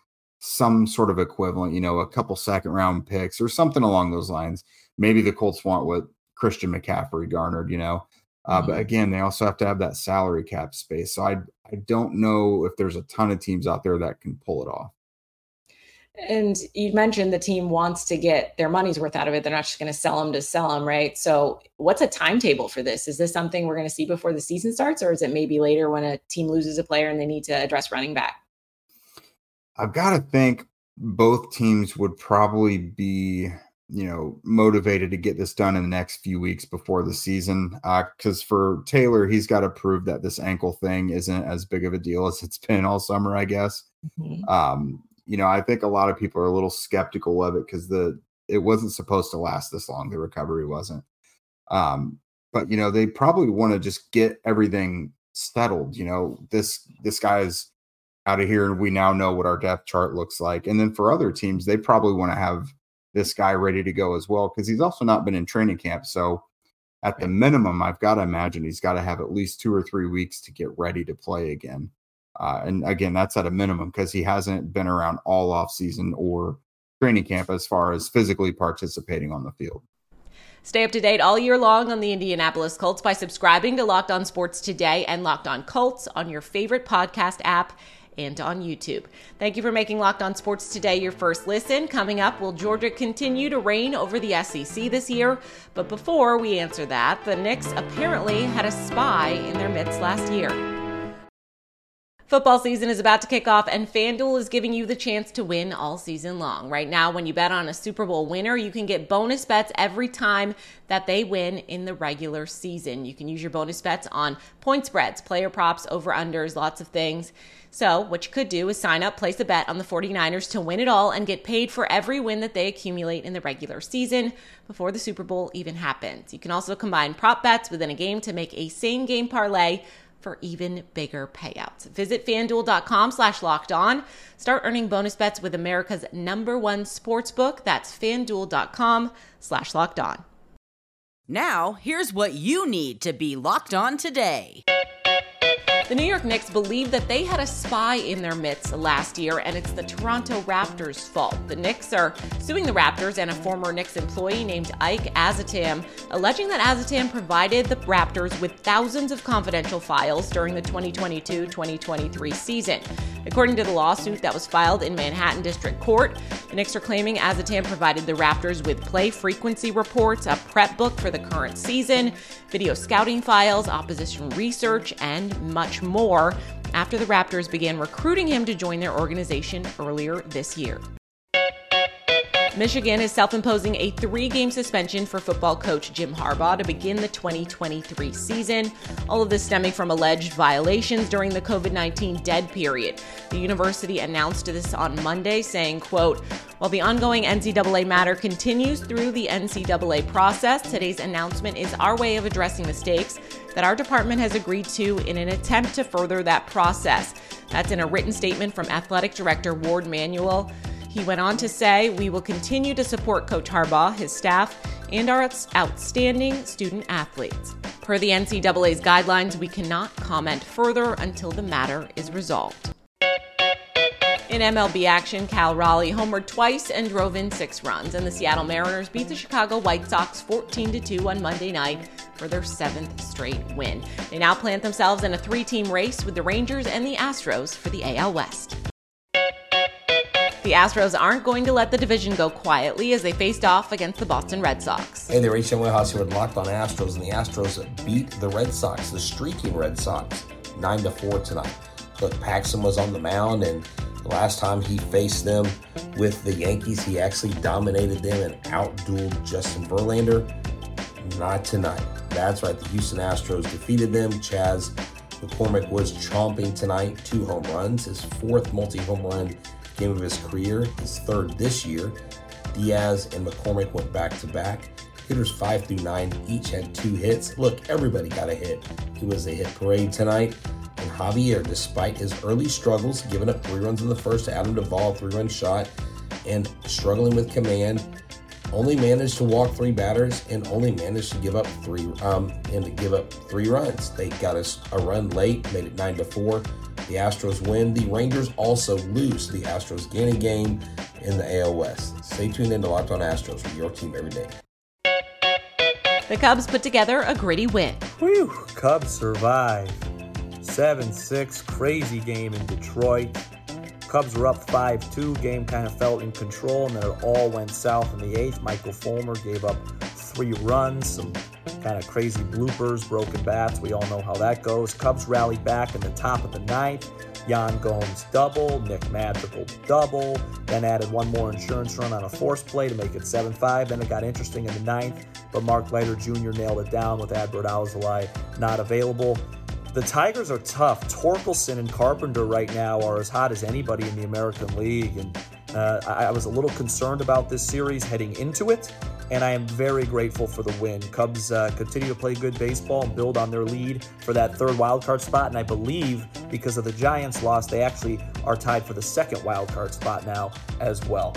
some 0.40 0.86
sort 0.86 1.10
of 1.10 1.18
equivalent, 1.18 1.72
you 1.72 1.80
know, 1.80 2.00
a 2.00 2.06
couple 2.06 2.36
second 2.36 2.72
round 2.72 3.06
picks 3.06 3.40
or 3.40 3.48
something 3.48 3.82
along 3.82 4.10
those 4.10 4.30
lines. 4.30 4.64
Maybe 4.98 5.22
the 5.22 5.32
Colts 5.32 5.64
want 5.64 5.86
what 5.86 6.04
Christian 6.34 6.70
McCaffrey 6.70 7.30
garnered, 7.30 7.70
you 7.70 7.78
know. 7.78 8.06
Uh, 8.44 8.60
mm-hmm. 8.60 8.70
But 8.70 8.80
again, 8.80 9.10
they 9.10 9.20
also 9.20 9.46
have 9.46 9.56
to 9.58 9.66
have 9.66 9.78
that 9.78 9.96
salary 9.96 10.44
cap 10.44 10.74
space. 10.74 11.14
So 11.14 11.22
I 11.22 11.36
I 11.72 11.76
don't 11.86 12.14
know 12.14 12.64
if 12.66 12.76
there's 12.76 12.96
a 12.96 13.02
ton 13.02 13.30
of 13.30 13.40
teams 13.40 13.66
out 13.66 13.82
there 13.82 13.98
that 13.98 14.20
can 14.20 14.38
pull 14.44 14.62
it 14.62 14.68
off. 14.68 14.93
And 16.16 16.56
you 16.74 16.92
mentioned 16.92 17.32
the 17.32 17.40
team 17.40 17.70
wants 17.70 18.04
to 18.04 18.16
get 18.16 18.56
their 18.56 18.68
money's 18.68 19.00
worth 19.00 19.16
out 19.16 19.26
of 19.26 19.34
it. 19.34 19.42
They're 19.42 19.52
not 19.52 19.64
just 19.64 19.80
going 19.80 19.92
to 19.92 19.98
sell 19.98 20.22
them 20.22 20.32
to 20.32 20.40
sell 20.40 20.68
them, 20.68 20.86
right? 20.86 21.18
So, 21.18 21.60
what's 21.76 22.00
a 22.02 22.06
timetable 22.06 22.68
for 22.68 22.82
this? 22.82 23.08
Is 23.08 23.18
this 23.18 23.32
something 23.32 23.66
we're 23.66 23.74
going 23.74 23.88
to 23.88 23.94
see 23.94 24.06
before 24.06 24.32
the 24.32 24.40
season 24.40 24.72
starts, 24.72 25.02
or 25.02 25.10
is 25.10 25.22
it 25.22 25.32
maybe 25.32 25.58
later 25.58 25.90
when 25.90 26.04
a 26.04 26.18
team 26.28 26.46
loses 26.46 26.78
a 26.78 26.84
player 26.84 27.08
and 27.08 27.20
they 27.20 27.26
need 27.26 27.42
to 27.44 27.52
address 27.52 27.90
running 27.90 28.14
back? 28.14 28.36
I've 29.76 29.92
got 29.92 30.10
to 30.10 30.22
think 30.22 30.66
both 30.96 31.52
teams 31.52 31.96
would 31.96 32.16
probably 32.16 32.78
be, 32.78 33.48
you 33.88 34.04
know, 34.04 34.38
motivated 34.44 35.10
to 35.10 35.16
get 35.16 35.36
this 35.36 35.52
done 35.52 35.74
in 35.74 35.82
the 35.82 35.88
next 35.88 36.18
few 36.18 36.38
weeks 36.38 36.64
before 36.64 37.02
the 37.02 37.12
season. 37.12 37.70
Because 37.82 38.40
uh, 38.40 38.46
for 38.46 38.84
Taylor, 38.86 39.26
he's 39.26 39.48
got 39.48 39.60
to 39.60 39.70
prove 39.70 40.04
that 40.04 40.22
this 40.22 40.38
ankle 40.38 40.74
thing 40.74 41.10
isn't 41.10 41.44
as 41.44 41.64
big 41.64 41.84
of 41.84 41.92
a 41.92 41.98
deal 41.98 42.28
as 42.28 42.40
it's 42.44 42.58
been 42.58 42.84
all 42.84 43.00
summer, 43.00 43.36
I 43.36 43.46
guess. 43.46 43.82
Mm-hmm. 44.20 44.48
Um, 44.48 45.02
you 45.26 45.36
know, 45.36 45.46
I 45.46 45.60
think 45.60 45.82
a 45.82 45.88
lot 45.88 46.10
of 46.10 46.18
people 46.18 46.40
are 46.40 46.46
a 46.46 46.52
little 46.52 46.70
skeptical 46.70 47.42
of 47.42 47.56
it 47.56 47.66
because 47.66 47.88
the 47.88 48.20
it 48.48 48.58
wasn't 48.58 48.92
supposed 48.92 49.30
to 49.30 49.38
last 49.38 49.70
this 49.70 49.88
long. 49.88 50.10
The 50.10 50.18
recovery 50.18 50.66
wasn't. 50.66 51.02
Um, 51.70 52.18
but 52.52 52.70
you 52.70 52.76
know, 52.76 52.90
they 52.90 53.06
probably 53.06 53.48
want 53.48 53.72
to 53.72 53.78
just 53.78 54.12
get 54.12 54.40
everything 54.44 55.12
settled. 55.32 55.96
You 55.96 56.04
know, 56.04 56.38
this 56.50 56.86
this 57.02 57.18
guy's 57.18 57.70
out 58.26 58.40
of 58.40 58.48
here, 58.48 58.66
and 58.66 58.78
we 58.78 58.90
now 58.90 59.12
know 59.12 59.32
what 59.32 59.46
our 59.46 59.58
depth 59.58 59.86
chart 59.86 60.14
looks 60.14 60.40
like. 60.40 60.66
And 60.66 60.78
then 60.78 60.94
for 60.94 61.12
other 61.12 61.32
teams, 61.32 61.66
they 61.66 61.76
probably 61.76 62.14
want 62.14 62.32
to 62.32 62.38
have 62.38 62.68
this 63.12 63.32
guy 63.34 63.52
ready 63.52 63.82
to 63.82 63.92
go 63.92 64.14
as 64.16 64.28
well 64.28 64.48
because 64.48 64.68
he's 64.68 64.80
also 64.80 65.04
not 65.04 65.24
been 65.24 65.34
in 65.34 65.46
training 65.46 65.78
camp. 65.78 66.04
So 66.04 66.42
at 67.02 67.18
the 67.18 67.28
minimum, 67.28 67.82
I've 67.82 68.00
got 68.00 68.14
to 68.14 68.22
imagine 68.22 68.64
he's 68.64 68.80
got 68.80 68.94
to 68.94 69.02
have 69.02 69.20
at 69.20 69.32
least 69.32 69.60
two 69.60 69.72
or 69.72 69.82
three 69.82 70.06
weeks 70.06 70.40
to 70.42 70.52
get 70.52 70.76
ready 70.76 71.04
to 71.04 71.14
play 71.14 71.52
again. 71.52 71.90
Uh, 72.38 72.62
and 72.64 72.86
again, 72.86 73.12
that's 73.12 73.36
at 73.36 73.46
a 73.46 73.50
minimum 73.50 73.90
because 73.90 74.12
he 74.12 74.22
hasn't 74.22 74.72
been 74.72 74.86
around 74.86 75.18
all 75.24 75.52
off 75.52 75.70
season 75.70 76.14
or 76.16 76.58
training 77.00 77.24
camp 77.24 77.50
as 77.50 77.66
far 77.66 77.92
as 77.92 78.08
physically 78.08 78.52
participating 78.52 79.32
on 79.32 79.44
the 79.44 79.52
field. 79.52 79.82
Stay 80.62 80.82
up 80.82 80.90
to 80.92 81.00
date 81.00 81.20
all 81.20 81.38
year 81.38 81.58
long 81.58 81.92
on 81.92 82.00
the 82.00 82.10
Indianapolis 82.10 82.78
Colts 82.78 83.02
by 83.02 83.12
subscribing 83.12 83.76
to 83.76 83.84
Locked 83.84 84.10
On 84.10 84.24
Sports 84.24 84.62
Today 84.62 85.04
and 85.04 85.22
Locked 85.22 85.46
On 85.46 85.62
Colts 85.62 86.08
on 86.16 86.30
your 86.30 86.40
favorite 86.40 86.86
podcast 86.86 87.40
app 87.44 87.78
and 88.16 88.40
on 88.40 88.62
YouTube. 88.62 89.04
Thank 89.38 89.56
you 89.56 89.62
for 89.62 89.72
making 89.72 89.98
Locked 89.98 90.22
On 90.22 90.34
Sports 90.34 90.72
Today 90.72 90.96
your 90.96 91.12
first 91.12 91.46
listen. 91.46 91.86
Coming 91.86 92.20
up, 92.20 92.40
will 92.40 92.52
Georgia 92.52 92.90
continue 92.90 93.50
to 93.50 93.58
reign 93.58 93.94
over 93.94 94.18
the 94.18 94.42
SEC 94.42 94.90
this 94.90 95.10
year? 95.10 95.38
But 95.74 95.88
before 95.88 96.38
we 96.38 96.58
answer 96.58 96.86
that, 96.86 97.22
the 97.26 97.36
Knicks 97.36 97.72
apparently 97.72 98.44
had 98.44 98.64
a 98.64 98.70
spy 98.70 99.30
in 99.30 99.54
their 99.54 99.68
midst 99.68 100.00
last 100.00 100.32
year. 100.32 100.73
Football 102.26 102.58
season 102.58 102.88
is 102.88 102.98
about 102.98 103.20
to 103.20 103.26
kick 103.26 103.46
off, 103.46 103.68
and 103.70 103.86
FanDuel 103.86 104.40
is 104.40 104.48
giving 104.48 104.72
you 104.72 104.86
the 104.86 104.96
chance 104.96 105.30
to 105.32 105.44
win 105.44 105.74
all 105.74 105.98
season 105.98 106.38
long. 106.38 106.70
Right 106.70 106.88
now, 106.88 107.10
when 107.10 107.26
you 107.26 107.34
bet 107.34 107.52
on 107.52 107.68
a 107.68 107.74
Super 107.74 108.06
Bowl 108.06 108.24
winner, 108.24 108.56
you 108.56 108.70
can 108.70 108.86
get 108.86 109.10
bonus 109.10 109.44
bets 109.44 109.70
every 109.74 110.08
time 110.08 110.54
that 110.88 111.06
they 111.06 111.22
win 111.22 111.58
in 111.58 111.84
the 111.84 111.92
regular 111.92 112.46
season. 112.46 113.04
You 113.04 113.14
can 113.14 113.28
use 113.28 113.42
your 113.42 113.50
bonus 113.50 113.82
bets 113.82 114.08
on 114.10 114.38
point 114.62 114.86
spreads, 114.86 115.20
player 115.20 115.50
props, 115.50 115.86
over 115.90 116.12
unders, 116.12 116.56
lots 116.56 116.80
of 116.80 116.88
things. 116.88 117.34
So, 117.70 118.00
what 118.00 118.24
you 118.24 118.32
could 118.32 118.48
do 118.48 118.68
is 118.70 118.80
sign 118.80 119.02
up, 119.02 119.18
place 119.18 119.38
a 119.40 119.44
bet 119.44 119.68
on 119.68 119.78
the 119.78 119.84
49ers 119.84 120.50
to 120.52 120.60
win 120.62 120.80
it 120.80 120.88
all, 120.88 121.10
and 121.10 121.26
get 121.26 121.44
paid 121.44 121.70
for 121.70 121.90
every 121.92 122.20
win 122.20 122.40
that 122.40 122.54
they 122.54 122.68
accumulate 122.68 123.24
in 123.24 123.34
the 123.34 123.40
regular 123.42 123.82
season 123.82 124.32
before 124.66 124.92
the 124.92 124.98
Super 124.98 125.24
Bowl 125.24 125.50
even 125.52 125.74
happens. 125.74 126.32
You 126.32 126.38
can 126.38 126.52
also 126.52 126.74
combine 126.74 127.12
prop 127.12 127.42
bets 127.42 127.70
within 127.70 127.90
a 127.90 127.94
game 127.94 128.22
to 128.22 128.32
make 128.32 128.56
a 128.56 128.68
same 128.70 129.04
game 129.04 129.28
parlay 129.28 129.82
for 130.24 130.38
even 130.40 130.82
bigger 130.94 131.28
payouts. 131.28 131.88
Visit 131.90 132.26
fanduel.com 132.26 133.12
slash 133.12 133.42
locked 133.42 133.70
on. 133.70 134.02
Start 134.36 134.62
earning 134.64 134.88
bonus 134.88 135.14
bets 135.14 135.40
with 135.40 135.54
America's 135.54 136.04
number 136.12 136.58
one 136.58 136.84
sports 136.86 137.30
book. 137.30 137.64
That's 137.64 137.96
fanduel.com 137.96 139.12
slash 139.38 139.74
locked 139.74 140.00
on. 140.00 140.24
Now, 141.28 141.74
here's 141.74 142.12
what 142.12 142.32
you 142.32 142.68
need 142.68 143.00
to 143.02 143.12
be 143.12 143.36
locked 143.36 143.72
on 143.72 143.96
today. 143.96 144.64
The 145.86 145.94
New 145.94 146.04
York 146.04 146.24
Knicks 146.24 146.48
believe 146.48 146.90
that 146.92 147.06
they 147.08 147.24
had 147.24 147.40
a 147.40 147.46
spy 147.46 147.96
in 147.96 148.22
their 148.22 148.34
midst 148.34 148.72
last 148.72 149.18
year, 149.18 149.42
and 149.44 149.54
it's 149.54 149.72
the 149.72 149.82
Toronto 149.82 150.40
Raptors' 150.42 151.06
fault. 151.06 151.36
The 151.46 151.56
Knicks 151.56 151.92
are 151.92 152.14
suing 152.38 152.64
the 152.64 152.72
Raptors 152.72 153.18
and 153.18 153.30
a 153.30 153.34
former 153.34 153.70
Knicks 153.70 153.98
employee 153.98 154.44
named 154.44 154.72
Ike 154.80 155.12
Azotam, 155.14 155.84
alleging 156.10 156.48
that 156.48 156.60
Azotam 156.60 157.10
provided 157.10 157.66
the 157.66 157.76
Raptors 157.76 158.40
with 158.40 158.52
thousands 158.60 159.12
of 159.12 159.22
confidential 159.24 159.78
files 159.78 160.30
during 160.30 160.54
the 160.54 160.62
2022 160.62 161.48
2023 161.48 162.30
season. 162.30 162.80
According 163.26 163.56
to 163.56 163.64
the 163.64 163.72
lawsuit 163.72 164.20
that 164.22 164.32
was 164.32 164.46
filed 164.46 164.82
in 164.82 164.94
Manhattan 164.94 165.42
District 165.42 165.78
Court, 165.80 166.18
the 166.48 166.56
Knicks 166.56 166.76
are 166.76 166.80
claiming 166.80 167.16
Azotam 167.16 167.64
provided 167.64 168.06
the 168.06 168.12
Raptors 168.12 168.66
with 168.66 168.80
play 168.80 169.10
frequency 169.10 169.70
reports, 169.70 170.26
a 170.26 170.36
prep 170.50 170.76
book 170.76 170.98
for 170.98 171.10
the 171.10 171.18
current 171.18 171.58
season, 171.58 172.12
video 172.48 172.74
scouting 172.74 173.20
files, 173.20 173.68
opposition 173.68 174.28
research, 174.30 174.94
and 175.00 175.40
much 175.52 175.73
much 175.74 175.82
more 175.82 176.34
after 176.72 176.98
the 176.98 177.04
Raptors 177.06 177.50
began 177.50 177.78
recruiting 177.78 178.26
him 178.26 178.44
to 178.44 178.54
join 178.54 178.80
their 178.80 178.98
organization 178.98 179.64
earlier 179.78 180.20
this 180.22 180.56
year. 180.58 180.80
Michigan 182.56 183.00
is 183.00 183.10
self 183.10 183.34
imposing 183.34 183.74
a 183.74 183.90
three 183.92 184.28
game 184.28 184.48
suspension 184.48 185.06
for 185.06 185.18
football 185.18 185.56
coach 185.56 185.92
Jim 185.92 186.14
Harbaugh 186.14 186.56
to 186.56 186.62
begin 186.62 186.94
the 186.94 187.08
2023 187.08 188.12
season. 188.12 188.70
All 189.08 189.20
of 189.20 189.28
this 189.28 189.42
stemming 189.42 189.72
from 189.72 189.90
alleged 189.90 190.34
violations 190.34 191.08
during 191.08 191.30
the 191.30 191.40
COVID 191.40 191.72
19 191.72 192.22
dead 192.22 192.48
period. 192.52 193.02
The 193.30 193.38
university 193.38 193.98
announced 193.98 194.46
this 194.46 194.72
on 194.72 195.02
Monday, 195.02 195.42
saying, 195.42 195.80
quote, 195.80 196.20
while 196.58 196.70
the 196.70 196.80
ongoing 196.80 197.24
NCAA 197.24 197.88
matter 197.88 198.14
continues 198.14 198.80
through 198.80 199.10
the 199.10 199.26
NCAA 199.26 200.06
process, 200.06 200.62
today's 200.62 201.00
announcement 201.00 201.56
is 201.56 201.74
our 201.74 201.96
way 201.96 202.16
of 202.16 202.24
addressing 202.24 202.66
mistakes 202.66 203.18
that 203.54 203.64
our 203.64 203.74
department 203.74 204.20
has 204.20 204.34
agreed 204.34 204.66
to 204.66 204.98
in 205.06 205.16
an 205.16 205.28
attempt 205.28 205.74
to 205.74 205.84
further 205.84 206.22
that 206.22 206.46
process. 206.46 207.14
That's 207.50 207.70
in 207.70 207.80
a 207.80 207.86
written 207.86 208.12
statement 208.12 208.54
from 208.54 208.66
Athletic 208.66 209.14
Director 209.14 209.54
Warde 209.54 209.86
Manuel. 209.86 210.50
He 210.90 211.02
went 211.04 211.20
on 211.20 211.36
to 211.38 211.48
say, 211.48 211.90
We 211.90 212.10
will 212.10 212.20
continue 212.20 212.74
to 212.74 212.84
support 212.84 213.26
Coach 213.26 213.48
Harbaugh, 213.48 213.96
his 213.96 214.14
staff, 214.14 214.56
and 214.92 215.08
our 215.08 215.28
outstanding 215.56 216.44
student 216.44 216.84
athletes. 216.88 217.54
Per 217.80 217.98
the 217.98 218.10
NCAA's 218.10 218.80
guidelines, 218.80 219.36
we 219.36 219.48
cannot 219.48 219.94
comment 219.96 220.42
further 220.42 220.94
until 220.94 221.30
the 221.30 221.42
matter 221.42 221.88
is 221.96 222.10
resolved. 222.12 222.74
In 224.30 224.40
MLB 224.40 224.86
action, 224.86 225.26
Cal 225.28 225.54
Raleigh 225.54 225.92
homered 225.92 226.26
twice 226.26 226.70
and 226.70 226.88
drove 226.88 227.14
in 227.14 227.30
six 227.30 227.62
runs, 227.62 227.94
and 227.94 228.06
the 228.06 228.10
Seattle 228.10 228.42
Mariners 228.42 228.88
beat 228.88 229.08
the 229.08 229.14
Chicago 229.14 229.58
White 229.58 229.88
Sox 229.88 230.22
14 230.22 230.80
2 230.80 231.08
on 231.08 231.22
Monday 231.22 231.52
night 231.52 231.88
for 232.16 232.28
their 232.28 232.42
seventh 232.42 233.00
straight 233.00 233.44
win. 233.56 233.82
They 234.10 234.18
now 234.18 234.34
plant 234.34 234.62
themselves 234.62 235.04
in 235.04 235.14
a 235.14 235.18
three 235.18 235.44
team 235.44 235.70
race 235.70 236.04
with 236.04 236.14
the 236.14 236.22
Rangers 236.22 236.66
and 236.66 236.86
the 236.86 236.96
Astros 236.96 237.54
for 237.56 237.70
the 237.70 237.84
AL 237.96 238.12
West. 238.12 238.56
The 240.44 240.52
Astros 240.52 240.94
aren't 240.98 241.24
going 241.24 241.46
to 241.46 241.54
let 241.54 241.70
the 241.70 241.78
division 241.78 242.14
go 242.16 242.28
quietly 242.28 242.92
as 242.92 243.00
they 243.00 243.12
faced 243.12 243.46
off 243.46 243.72
against 243.72 243.98
the 243.98 244.04
Boston 244.04 244.42
Red 244.42 244.62
Sox. 244.62 245.08
Hey 245.08 245.18
there, 245.18 245.32
HM 245.32 245.58
Wayhouse 245.58 245.92
here 245.92 246.04
with 246.04 246.12
Locked 246.12 246.36
on 246.36 246.44
Astros, 246.44 246.96
and 246.96 247.02
the 247.02 247.08
Astros 247.08 247.64
beat 247.86 248.10
the 248.20 248.28
Red 248.28 248.52
Sox, 248.52 248.90
the 248.90 249.00
streaking 249.00 249.56
Red 249.56 249.78
Sox, 249.78 250.26
9 250.58 250.78
to 250.80 250.90
4 250.90 251.20
tonight. 251.20 251.54
Look, 252.02 252.20
Paxton 252.20 252.62
was 252.62 252.76
on 252.76 252.92
the 252.92 252.98
mound, 252.98 253.42
and 253.42 253.66
the 254.02 254.10
last 254.10 254.38
time 254.38 254.60
he 254.60 254.76
faced 254.76 255.24
them 255.24 255.46
with 255.96 256.22
the 256.24 256.34
Yankees, 256.34 256.84
he 256.84 257.00
actually 257.00 257.32
dominated 257.40 258.02
them 258.02 258.32
and 258.32 258.42
outdueled 258.44 259.24
Justin 259.24 259.66
Verlander. 259.66 260.43
Not 261.18 261.44
tonight. 261.44 261.84
That's 262.10 262.42
right, 262.42 262.58
the 262.58 262.68
Houston 262.68 262.98
Astros 262.98 263.42
defeated 263.42 263.92
them. 263.92 264.20
Chas 264.20 264.70
McCormick 265.20 265.68
was 265.70 265.92
chomping 265.92 266.54
tonight, 266.54 267.02
two 267.04 267.24
home 267.24 267.44
runs, 267.44 267.86
his 267.86 268.04
fourth 268.04 268.52
multi 268.52 268.78
home 268.80 269.02
run 269.02 269.36
game 269.76 269.90
of 269.90 270.00
his 270.00 270.16
career, 270.18 270.64
his 270.80 270.98
third 271.00 271.36
this 271.38 271.64
year. 271.64 271.92
Diaz 272.54 273.08
and 273.14 273.26
McCormick 273.26 273.72
went 273.72 273.92
back 273.92 274.18
to 274.20 274.26
back. 274.26 274.70
Hitters 275.08 275.30
five 275.32 275.66
through 275.66 275.78
nine 275.78 276.12
each 276.28 276.50
had 276.50 276.74
two 276.74 276.94
hits. 276.94 277.36
Look, 277.36 277.68
everybody 277.68 278.08
got 278.08 278.30
a 278.30 278.34
hit. 278.34 278.66
It 278.96 279.06
was 279.06 279.26
a 279.26 279.30
hit 279.30 279.52
parade 279.56 279.92
tonight. 279.92 280.36
And 280.78 280.90
Javier, 280.90 281.46
despite 281.46 281.96
his 281.96 282.22
early 282.24 282.48
struggles, 282.48 283.02
giving 283.02 283.28
up 283.28 283.44
three 283.44 283.60
runs 283.60 283.82
in 283.82 283.88
the 283.88 283.96
first 283.96 284.26
to 284.26 284.34
Adam 284.34 284.54
Duvall, 284.54 284.94
three 284.94 285.14
run 285.14 285.28
shot, 285.28 285.68
and 286.26 286.48
struggling 286.66 287.14
with 287.14 287.30
command, 287.32 288.02
only 288.54 288.76
managed 288.76 289.16
to 289.18 289.24
walk 289.24 289.52
three 289.54 289.72
batters 289.72 290.24
and 290.30 290.46
only 290.48 290.72
managed 290.72 291.12
to 291.12 291.18
give 291.18 291.36
up 291.36 291.46
three 291.64 291.86
um 292.02 292.30
and 292.52 292.64
to 292.64 292.70
give 292.70 292.94
up 292.94 293.12
three 293.12 293.48
runs. 293.48 293.90
They 293.90 294.08
got 294.08 294.36
a, 294.36 294.46
a 294.72 294.78
run 294.78 295.10
late, 295.10 295.52
made 295.52 295.64
it 295.64 295.74
nine 295.74 295.96
to 295.96 296.04
four. 296.04 296.40
The 296.88 296.96
Astros 296.96 297.46
win. 297.46 297.72
The 297.72 297.86
Rangers 297.86 298.30
also 298.36 298.76
lose. 298.78 299.28
The 299.28 299.42
Astros 299.42 299.90
gain 299.90 300.14
a 300.14 300.18
game 300.18 300.60
in 301.02 301.16
the 301.16 301.40
AL 301.40 301.54
West. 301.54 302.04
Stay 302.04 302.30
tuned 302.30 302.52
in 302.52 302.62
to 302.62 302.68
Locked 302.68 302.90
On 302.90 303.00
Astros 303.00 303.40
for 303.40 303.56
your 303.56 303.70
team 303.70 303.94
every 303.96 304.10
day. 304.10 304.28
The 306.08 306.18
Cubs 306.18 306.46
put 306.46 306.62
together 306.62 307.02
a 307.06 307.14
gritty 307.14 307.46
win. 307.46 307.74
Whew, 307.98 308.28
Cubs 308.54 308.90
survive. 308.90 309.70
7 310.42 310.92
6, 310.92 311.42
crazy 311.42 312.00
game 312.00 312.34
in 312.34 312.46
Detroit. 312.46 313.16
Cubs 313.94 314.16
were 314.16 314.26
up 314.26 314.50
5 314.50 314.92
2. 314.92 315.14
Game 315.18 315.44
kind 315.44 315.68
of 315.68 315.78
felt 315.78 316.02
in 316.02 316.10
control, 316.10 316.66
and 316.66 316.74
then 316.74 316.90
it 316.90 317.04
all 317.04 317.30
went 317.30 317.48
south 317.48 317.94
in 317.94 318.00
the 318.00 318.18
eighth. 318.20 318.42
Michael 318.42 318.72
Fulmer 318.72 319.14
gave 319.22 319.44
up 319.44 319.56
three 319.80 320.32
runs, 320.42 320.88
some 320.88 321.12
kind 321.62 321.78
of 321.78 321.86
crazy 321.86 322.24
bloopers, 322.24 322.88
broken 322.88 323.22
bats. 323.22 323.60
We 323.60 323.72
all 323.72 323.86
know 323.86 324.00
how 324.00 324.14
that 324.14 324.42
goes. 324.42 324.74
Cubs 324.74 325.06
rallied 325.06 325.44
back 325.44 325.76
in 325.76 325.80
the 325.80 325.90
top 325.90 326.24
of 326.24 326.32
the 326.32 326.40
ninth. 326.40 326.90
Yan 327.28 327.56
Gomes 327.58 328.06
double, 328.10 328.60
Nick 328.62 328.90
Madrigal 328.90 329.46
double, 329.64 330.20
then 330.46 330.64
added 330.64 330.90
one 330.90 331.06
more 331.12 331.32
insurance 331.32 331.78
run 331.78 331.92
on 331.92 332.02
a 332.02 332.08
force 332.08 332.42
play 332.42 332.68
to 332.68 332.74
make 332.74 332.96
it 332.96 333.06
7 333.06 333.32
5. 333.32 333.68
Then 333.68 333.80
it 333.80 333.88
got 333.88 334.02
interesting 334.02 334.44
in 334.44 334.54
the 334.54 334.64
ninth, 334.64 335.06
but 335.32 335.44
Mark 335.44 335.70
Leiter 335.70 335.94
Jr. 335.94 336.32
nailed 336.32 336.58
it 336.66 336.72
down 336.72 336.98
with 336.98 337.10
Adbert 337.10 337.44
Alzolay 337.44 338.08
not 338.40 338.58
available. 338.58 339.16
The 339.74 339.82
Tigers 339.82 340.30
are 340.30 340.38
tough. 340.38 340.86
Torkelson 340.88 341.58
and 341.58 341.70
Carpenter 341.70 342.24
right 342.24 342.52
now 342.54 342.80
are 342.82 343.00
as 343.00 343.08
hot 343.08 343.32
as 343.32 343.42
anybody 343.42 343.88
in 343.88 343.96
the 343.96 344.04
American 344.04 344.56
League, 344.56 344.96
and 344.96 345.18
uh, 345.52 345.80
I, 345.84 346.04
I 346.04 346.10
was 346.12 346.26
a 346.26 346.28
little 346.28 346.50
concerned 346.50 347.00
about 347.00 347.28
this 347.28 347.44
series 347.44 347.82
heading 347.82 348.14
into 348.14 348.50
it 348.50 348.72
and 349.10 349.22
I 349.22 349.30
am 349.30 349.46
very 349.46 349.84
grateful 349.84 350.26
for 350.26 350.42
the 350.42 350.52
win. 350.60 350.80
Cubs 350.80 351.30
uh, 351.30 351.50
continue 351.56 351.88
to 351.88 351.94
play 351.94 352.14
good 352.14 352.38
baseball 352.38 352.84
and 352.84 352.94
build 352.96 353.16
on 353.16 353.30
their 353.30 353.44
lead 353.44 353.84
for 354.00 354.12
that 354.12 354.36
third 354.36 354.52
wildcard 354.52 355.00
spot, 355.00 355.28
and 355.28 355.38
I 355.38 355.42
believe 355.42 356.06
because 356.30 356.56
of 356.56 356.64
the 356.64 356.72
Giants' 356.72 357.22
loss, 357.22 357.46
they 357.46 357.62
actually 357.62 358.00
are 358.24 358.36
tied 358.36 358.64
for 358.64 358.72
the 358.72 358.82
second 358.82 359.18
wildcard 359.20 359.72
spot 359.72 360.06
now 360.06 360.32
as 360.60 360.84
well. 360.86 361.14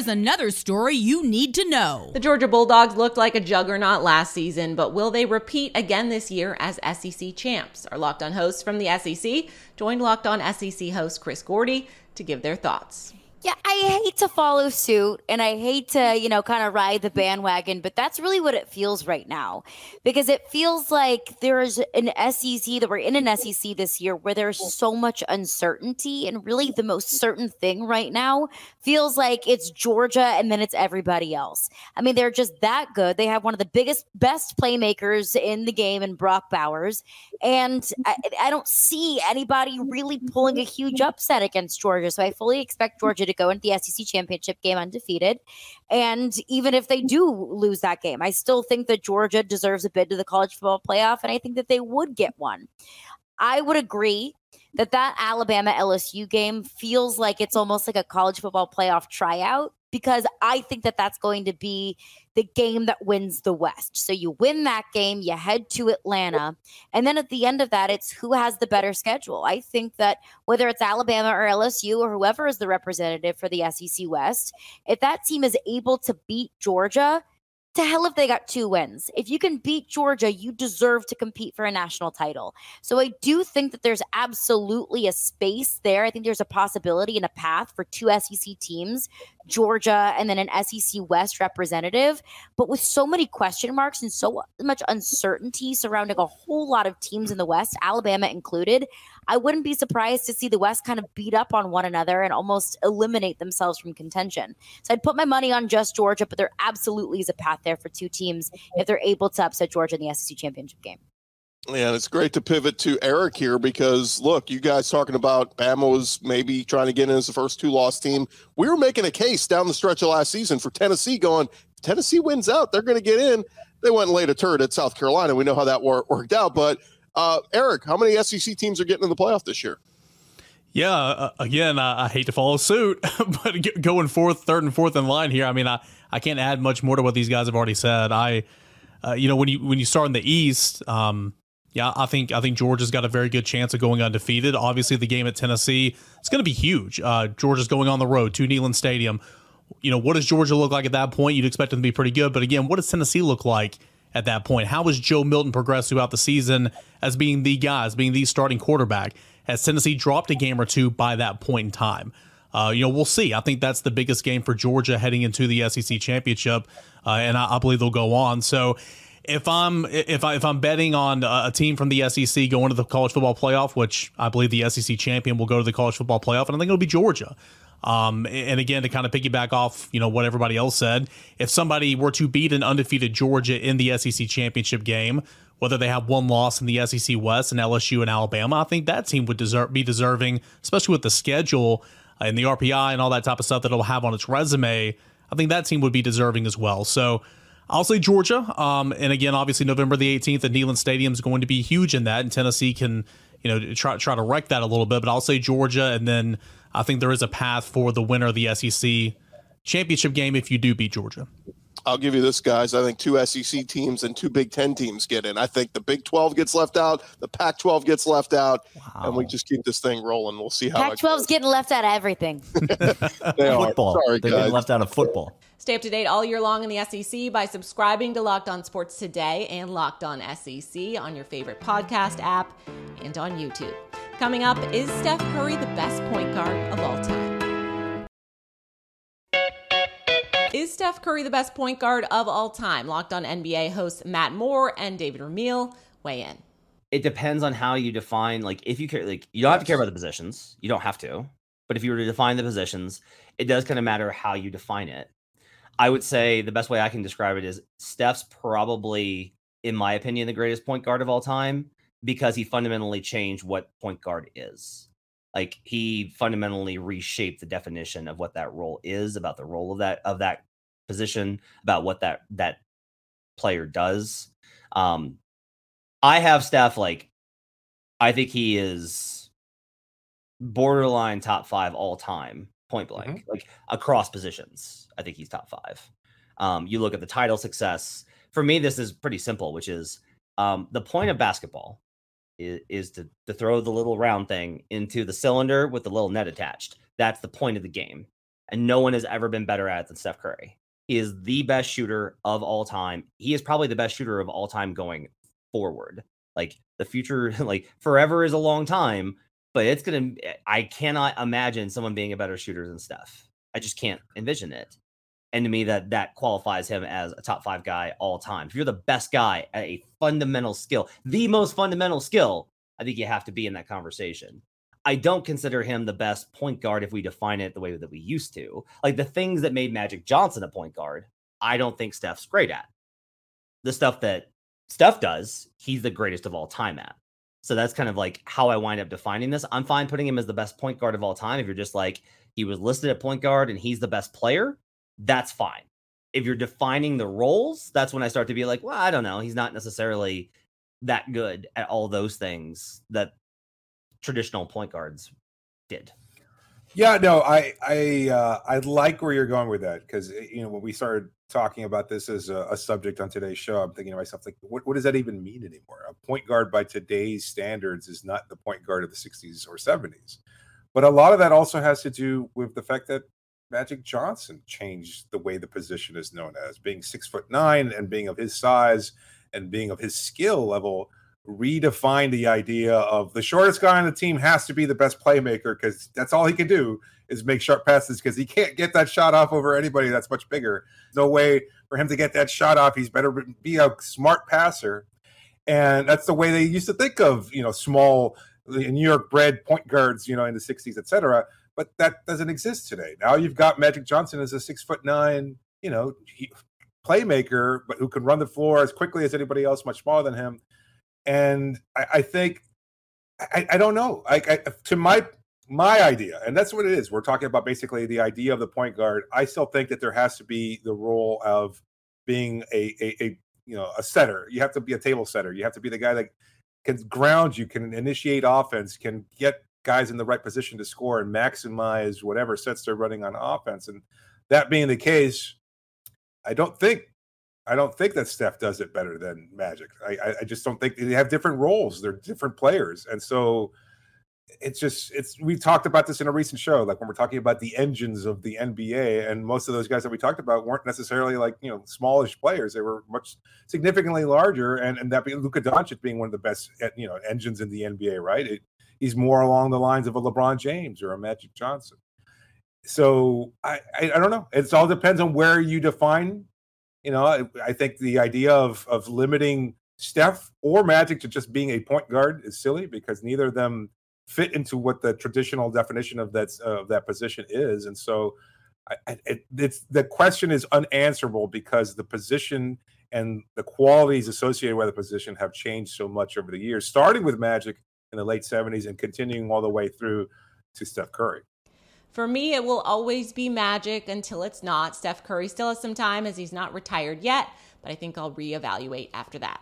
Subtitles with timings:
[0.00, 2.08] Here's another story you need to know.
[2.14, 6.30] The Georgia Bulldogs looked like a juggernaut last season, but will they repeat again this
[6.30, 7.84] year as SEC champs?
[7.84, 12.24] Our Locked On hosts from the SEC joined Locked On SEC host Chris Gordy to
[12.24, 13.12] give their thoughts.
[13.42, 17.00] Yeah, I hate to follow suit and I hate to, you know, kind of ride
[17.00, 19.62] the bandwagon, but that's really what it feels right now
[20.04, 24.34] because it feels like there's an SEC that we're in an SEC this year where
[24.34, 26.28] there's so much uncertainty.
[26.28, 28.48] And really, the most certain thing right now
[28.80, 31.70] feels like it's Georgia and then it's everybody else.
[31.96, 33.16] I mean, they're just that good.
[33.16, 37.02] They have one of the biggest, best playmakers in the game in Brock Bowers.
[37.40, 42.10] And I, I don't see anybody really pulling a huge upset against Georgia.
[42.10, 45.38] So I fully expect Georgia to go into the SEC championship game undefeated.
[45.90, 49.90] And even if they do lose that game, I still think that Georgia deserves a
[49.90, 51.18] bid to the college football playoff.
[51.22, 52.68] And I think that they would get one.
[53.38, 54.34] I would agree
[54.74, 59.72] that that Alabama LSU game feels like it's almost like a college football playoff tryout
[59.90, 61.96] because I think that that's going to be
[62.34, 63.96] the game that wins the West.
[63.96, 66.56] So you win that game, you head to Atlanta,
[66.92, 69.44] and then at the end of that, it's who has the better schedule.
[69.44, 73.64] I think that whether it's Alabama or LSU or whoever is the representative for the
[73.70, 74.52] SEC West,
[74.86, 77.22] if that team is able to beat Georgia,
[77.74, 79.10] to hell if they got two wins.
[79.16, 82.54] If you can beat Georgia, you deserve to compete for a national title.
[82.82, 86.04] So I do think that there's absolutely a space there.
[86.04, 89.08] I think there's a possibility and a path for two SEC teams,
[89.46, 92.22] Georgia and then an SEC West representative.
[92.56, 96.98] But with so many question marks and so much uncertainty surrounding a whole lot of
[97.00, 98.86] teams in the West, Alabama included,
[99.30, 102.20] I wouldn't be surprised to see the West kind of beat up on one another
[102.20, 104.56] and almost eliminate themselves from contention.
[104.82, 107.76] So I'd put my money on just Georgia, but there absolutely is a path there
[107.76, 110.98] for two teams if they're able to upset Georgia in the SEC championship game.
[111.68, 115.88] Yeah, it's great to pivot to Eric here because look, you guys talking about Bama
[115.88, 118.26] was maybe trying to get in as the first two loss team.
[118.56, 121.48] We were making a case down the stretch of last season for Tennessee going,
[121.82, 123.44] Tennessee wins out, they're going to get in.
[123.82, 125.36] They went and laid a turd at South Carolina.
[125.36, 126.54] We know how that wor- worked out.
[126.54, 126.80] But
[127.14, 129.78] uh, Eric, how many SEC teams are getting in the playoff this year?
[130.72, 133.04] Yeah, uh, again, I, I, hate to follow suit,
[133.44, 135.80] but going fourth, third, and fourth in line here, I mean, I,
[136.12, 138.12] I can't add much more to what these guys have already said.
[138.12, 138.44] I,
[139.04, 141.34] uh, you know, when you when you start in the East, um,
[141.72, 144.54] yeah, I think I think Georgia's got a very good chance of going undefeated.
[144.54, 147.00] Obviously, the game at Tennessee it's going to be huge.
[147.00, 149.20] Uh, Georgia's going on the road to Neyland Stadium.
[149.80, 151.36] You know, what does Georgia look like at that point?
[151.36, 153.78] You'd expect them to be pretty good, but again, what does Tennessee look like
[154.14, 154.68] at that point?
[154.68, 156.70] How has Joe Milton progressed throughout the season
[157.02, 159.14] as being the guy, as being the starting quarterback?
[159.44, 162.12] Has Tennessee dropped a game or two by that point in time?
[162.52, 163.32] Uh, you know, we'll see.
[163.32, 166.66] I think that's the biggest game for Georgia heading into the SEC championship,
[167.06, 168.42] uh, and I, I, believe they'll go on.
[168.42, 168.76] So,
[169.22, 172.74] if I'm if I if I'm betting on a team from the SEC going to
[172.74, 175.96] the college football playoff, which I believe the SEC champion will go to the college
[175.96, 177.36] football playoff, and I think it'll be Georgia.
[177.82, 181.08] Um, and again, to kind of piggyback off, you know, what everybody else said,
[181.38, 185.22] if somebody were to beat an undefeated Georgia in the SEC championship game,
[185.58, 188.86] whether they have one loss in the SEC West and LSU and Alabama, I think
[188.86, 191.84] that team would deserve be deserving, especially with the schedule
[192.20, 194.96] and the RPI and all that type of stuff that it'll have on its resume.
[195.30, 196.84] I think that team would be deserving as well.
[196.84, 197.22] So
[197.68, 198.52] I'll say Georgia.
[198.60, 201.94] Um, and again, obviously November the 18th at Neyland Stadium is going to be huge
[201.94, 203.04] in that, and Tennessee can,
[203.42, 205.00] you know, try try to wreck that a little bit.
[205.02, 206.38] But I'll say Georgia, and then
[206.74, 209.14] I think there is a path for the winner of the SEC
[209.64, 211.26] championship game if you do beat Georgia.
[211.86, 212.74] I'll give you this, guys.
[212.74, 215.38] I think two SEC teams and two Big Ten teams get in.
[215.38, 218.82] I think the Big 12 gets left out, the Pac 12 gets left out, wow.
[219.04, 220.38] and we just keep this thing rolling.
[220.38, 222.42] We'll see how Pac 12 is getting left out of everything.
[222.54, 224.00] they football.
[224.06, 225.36] Sorry, They're getting left out of football.
[225.58, 228.64] Stay up to date all year long in the SEC by subscribing to Locked On
[228.64, 232.58] Sports Today and Locked On SEC on your favorite podcast app
[233.02, 233.74] and on YouTube.
[234.18, 237.29] Coming up, is Steph Curry the best point guard of all time?
[240.60, 242.86] Is Steph Curry the best point guard of all time?
[242.86, 246.36] Locked on NBA hosts Matt Moore and David Ramil weigh in.
[246.90, 248.42] It depends on how you define.
[248.42, 250.58] Like, if you care, like, you don't have to care about the positions.
[250.60, 251.24] You don't have to.
[251.66, 253.00] But if you were to define the positions,
[253.38, 255.10] it does kind of matter how you define it.
[255.78, 259.94] I would say the best way I can describe it is Steph's probably, in my
[259.94, 261.70] opinion, the greatest point guard of all time
[262.04, 264.90] because he fundamentally changed what point guard is.
[265.34, 269.78] Like he fundamentally reshaped the definition of what that role is, about the role of
[269.78, 270.44] that of that
[270.90, 272.58] position, about what that that
[273.38, 274.28] player does.
[274.72, 275.18] Um
[276.02, 277.10] I have Steph like
[278.00, 279.30] I think he is
[280.40, 283.30] borderline top five all time point blank, mm-hmm.
[283.30, 284.88] like across positions.
[284.98, 285.80] I think he's top five.
[286.38, 288.04] Um, you look at the title success.
[288.32, 290.00] For me, this is pretty simple, which is
[290.38, 291.82] um, the point of basketball
[292.38, 296.08] is, is to, to throw the little round thing into the cylinder with the little
[296.08, 296.78] net attached.
[296.96, 298.06] That's the point of the game.
[298.50, 300.56] and no one has ever been better at it than Steph Curry.
[300.90, 303.04] Is the best shooter of all time.
[303.18, 305.06] He is probably the best shooter of all time going
[305.52, 306.02] forward.
[306.34, 309.14] Like the future, like forever is a long time,
[309.54, 310.14] but it's gonna.
[310.48, 313.28] I cannot imagine someone being a better shooter than Steph.
[313.54, 314.78] I just can't envision it.
[315.32, 318.48] And to me, that that qualifies him as a top five guy all time.
[318.48, 322.48] If you're the best guy at a fundamental skill, the most fundamental skill,
[322.80, 324.42] I think you have to be in that conversation.
[324.84, 327.90] I don't consider him the best point guard if we define it the way that
[327.90, 328.64] we used to.
[328.82, 331.06] Like the things that made Magic Johnson a point guard,
[331.40, 332.66] I don't think Steph's great at.
[333.62, 334.30] The stuff that
[334.68, 336.96] Steph does, he's the greatest of all time at.
[337.42, 339.44] So that's kind of like how I wind up defining this.
[339.50, 341.40] I'm fine putting him as the best point guard of all time.
[341.40, 342.02] If you're just like,
[342.36, 344.58] he was listed at point guard and he's the best player,
[344.98, 345.62] that's fine.
[346.12, 349.04] If you're defining the roles, that's when I start to be like, well, I don't
[349.04, 349.20] know.
[349.20, 350.30] He's not necessarily
[350.82, 353.12] that good at all those things that
[354.00, 355.12] traditional point guards
[355.68, 355.92] did.
[356.74, 360.42] Yeah, no, I I uh, I like where you're going with that because eh, you
[360.42, 363.72] know when we started talking about this as a, a, subject on today's show, I'm
[363.72, 365.84] thinking to myself like, what, what does that even mean anymore?
[365.88, 369.56] A point guard by today's standards is not the point guard of the 60s or
[369.56, 370.18] 70s,
[370.74, 373.04] but a lot of that also has to do with the fact that
[373.50, 377.88] Magic Johnson changed the way the position is known as being six foot nine and
[377.88, 378.92] being of his size
[379.32, 380.90] and being of his skill level
[381.38, 385.00] redefine the idea of the shortest guy on the team has to be the best
[385.00, 388.72] playmaker because that's all he can do is make sharp passes because he can't get
[388.72, 390.64] that shot off over anybody that's much bigger.
[390.94, 392.76] No way for him to get that shot off.
[392.76, 393.10] He's better
[393.42, 394.86] be a smart passer.
[395.46, 399.44] And that's the way they used to think of, you know, small New York bred
[399.44, 401.24] point guards, you know, in the 60s, et cetera.
[401.56, 402.94] But that doesn't exist today.
[403.00, 405.94] Now you've got Magic Johnson as a six foot nine, you know,
[406.86, 410.14] playmaker, but who can run the floor as quickly as anybody else, much smaller than
[410.14, 410.40] him
[411.06, 412.42] and I, I think
[413.20, 414.02] I, I, don't know.
[414.06, 414.18] I,
[414.64, 415.06] to my
[415.48, 416.90] my idea, and that's what it is.
[416.90, 419.04] We're talking about basically the idea of the point guard.
[419.12, 421.60] I still think that there has to be the role of
[422.06, 424.26] being a, a, a you know a setter.
[424.30, 425.32] You have to be a table setter.
[425.32, 426.10] You have to be the guy that
[426.64, 431.00] can ground you, can initiate offense, can get guys in the right position to score
[431.00, 433.68] and maximize whatever sets they're running on offense.
[433.68, 433.82] And
[434.28, 435.34] that being the case,
[436.24, 436.89] I don't think
[437.46, 439.68] I don't think that Steph does it better than Magic.
[439.86, 441.80] I, I just don't think they have different roles.
[441.80, 443.52] They're different players, and so
[444.40, 445.20] it's just it's.
[445.20, 448.06] We talked about this in a recent show, like when we're talking about the engines
[448.06, 451.34] of the NBA, and most of those guys that we talked about weren't necessarily like
[451.40, 452.54] you know smallish players.
[452.54, 456.18] They were much significantly larger, and and that being Luka Doncic being one of the
[456.18, 458.26] best eh, you know engines in the NBA, right?
[458.26, 458.42] It,
[458.78, 461.78] he's more along the lines of a LeBron James or a Magic Johnson.
[462.64, 464.28] So I, I, I don't know.
[464.32, 466.24] It all depends on where you define
[466.82, 471.32] you know, I, I think the idea of of limiting Steph or Magic to just
[471.32, 473.70] being a point guard is silly because neither of them
[474.06, 478.14] fit into what the traditional definition of that of that position is, and so
[478.86, 482.58] I, it, it's the question is unanswerable because the position
[482.92, 487.04] and the qualities associated with the position have changed so much over the years, starting
[487.04, 487.56] with Magic
[487.92, 490.08] in the late '70s and continuing all the way through
[490.54, 491.22] to Steph Curry.
[491.92, 494.76] For me, it will always be magic until it's not.
[494.76, 497.28] Steph Curry still has some time as he's not retired yet,
[497.62, 499.40] but I think I'll reevaluate after that.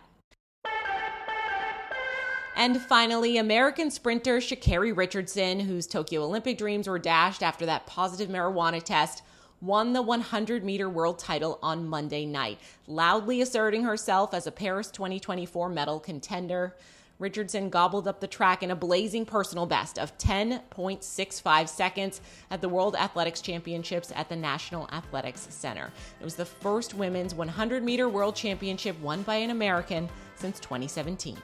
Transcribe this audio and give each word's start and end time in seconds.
And 2.55 2.81
finally, 2.81 3.37
American 3.37 3.89
sprinter 3.91 4.39
Sha'Carri 4.39 4.97
Richardson, 4.97 5.61
whose 5.61 5.87
Tokyo 5.87 6.23
Olympic 6.23 6.57
dreams 6.57 6.89
were 6.89 6.99
dashed 6.99 7.43
after 7.43 7.65
that 7.67 7.85
positive 7.85 8.29
marijuana 8.29 8.83
test, 8.83 9.21
won 9.61 9.93
the 9.93 10.01
100 10.01 10.63
meter 10.63 10.89
world 10.89 11.19
title 11.19 11.59
on 11.61 11.87
Monday 11.87 12.25
night, 12.25 12.59
loudly 12.87 13.41
asserting 13.41 13.83
herself 13.83 14.33
as 14.33 14.47
a 14.47 14.51
Paris 14.51 14.89
2024 14.91 15.69
medal 15.69 15.99
contender. 15.99 16.75
Richardson 17.19 17.69
gobbled 17.69 18.07
up 18.07 18.21
the 18.21 18.27
track 18.27 18.63
in 18.63 18.71
a 18.71 18.75
blazing 18.75 19.25
personal 19.25 19.65
best 19.65 19.99
of 19.99 20.17
10.65 20.17 21.67
seconds 21.67 22.21
at 22.49 22.61
the 22.61 22.69
World 22.69 22.95
Athletics 22.95 23.41
Championships 23.41 24.13
at 24.15 24.29
the 24.29 24.35
National 24.37 24.89
Athletics 24.93 25.45
Center. 25.49 25.91
It 26.21 26.23
was 26.23 26.35
the 26.35 26.45
first 26.45 26.93
women's 26.93 27.35
100 27.35 27.83
meter 27.83 28.07
world 28.07 28.35
championship 28.35 28.99
won 29.01 29.21
by 29.23 29.35
an 29.35 29.49
American 29.49 30.09
since 30.35 30.61
2017. 30.61 31.37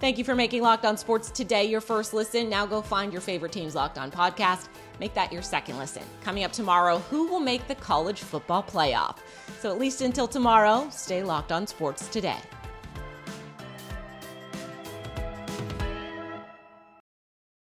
Thank 0.00 0.16
you 0.16 0.24
for 0.24 0.34
making 0.34 0.62
Locked 0.62 0.86
On 0.86 0.96
Sports 0.96 1.30
today 1.30 1.66
your 1.66 1.82
first 1.82 2.14
listen. 2.14 2.48
Now 2.48 2.64
go 2.66 2.80
find 2.80 3.12
your 3.12 3.20
favorite 3.20 3.52
team's 3.52 3.74
Locked 3.74 3.98
On 3.98 4.10
podcast. 4.10 4.68
Make 4.98 5.14
that 5.14 5.30
your 5.30 5.42
second 5.42 5.78
listen. 5.78 6.02
Coming 6.22 6.42
up 6.42 6.52
tomorrow, 6.52 6.98
who 7.10 7.28
will 7.28 7.38
make 7.38 7.68
the 7.68 7.74
college 7.76 8.20
football 8.20 8.62
playoff? 8.62 9.18
So 9.60 9.70
at 9.70 9.78
least 9.78 10.00
until 10.00 10.26
tomorrow, 10.26 10.88
stay 10.90 11.22
locked 11.22 11.52
on 11.52 11.66
sports 11.66 12.08
today. 12.08 12.38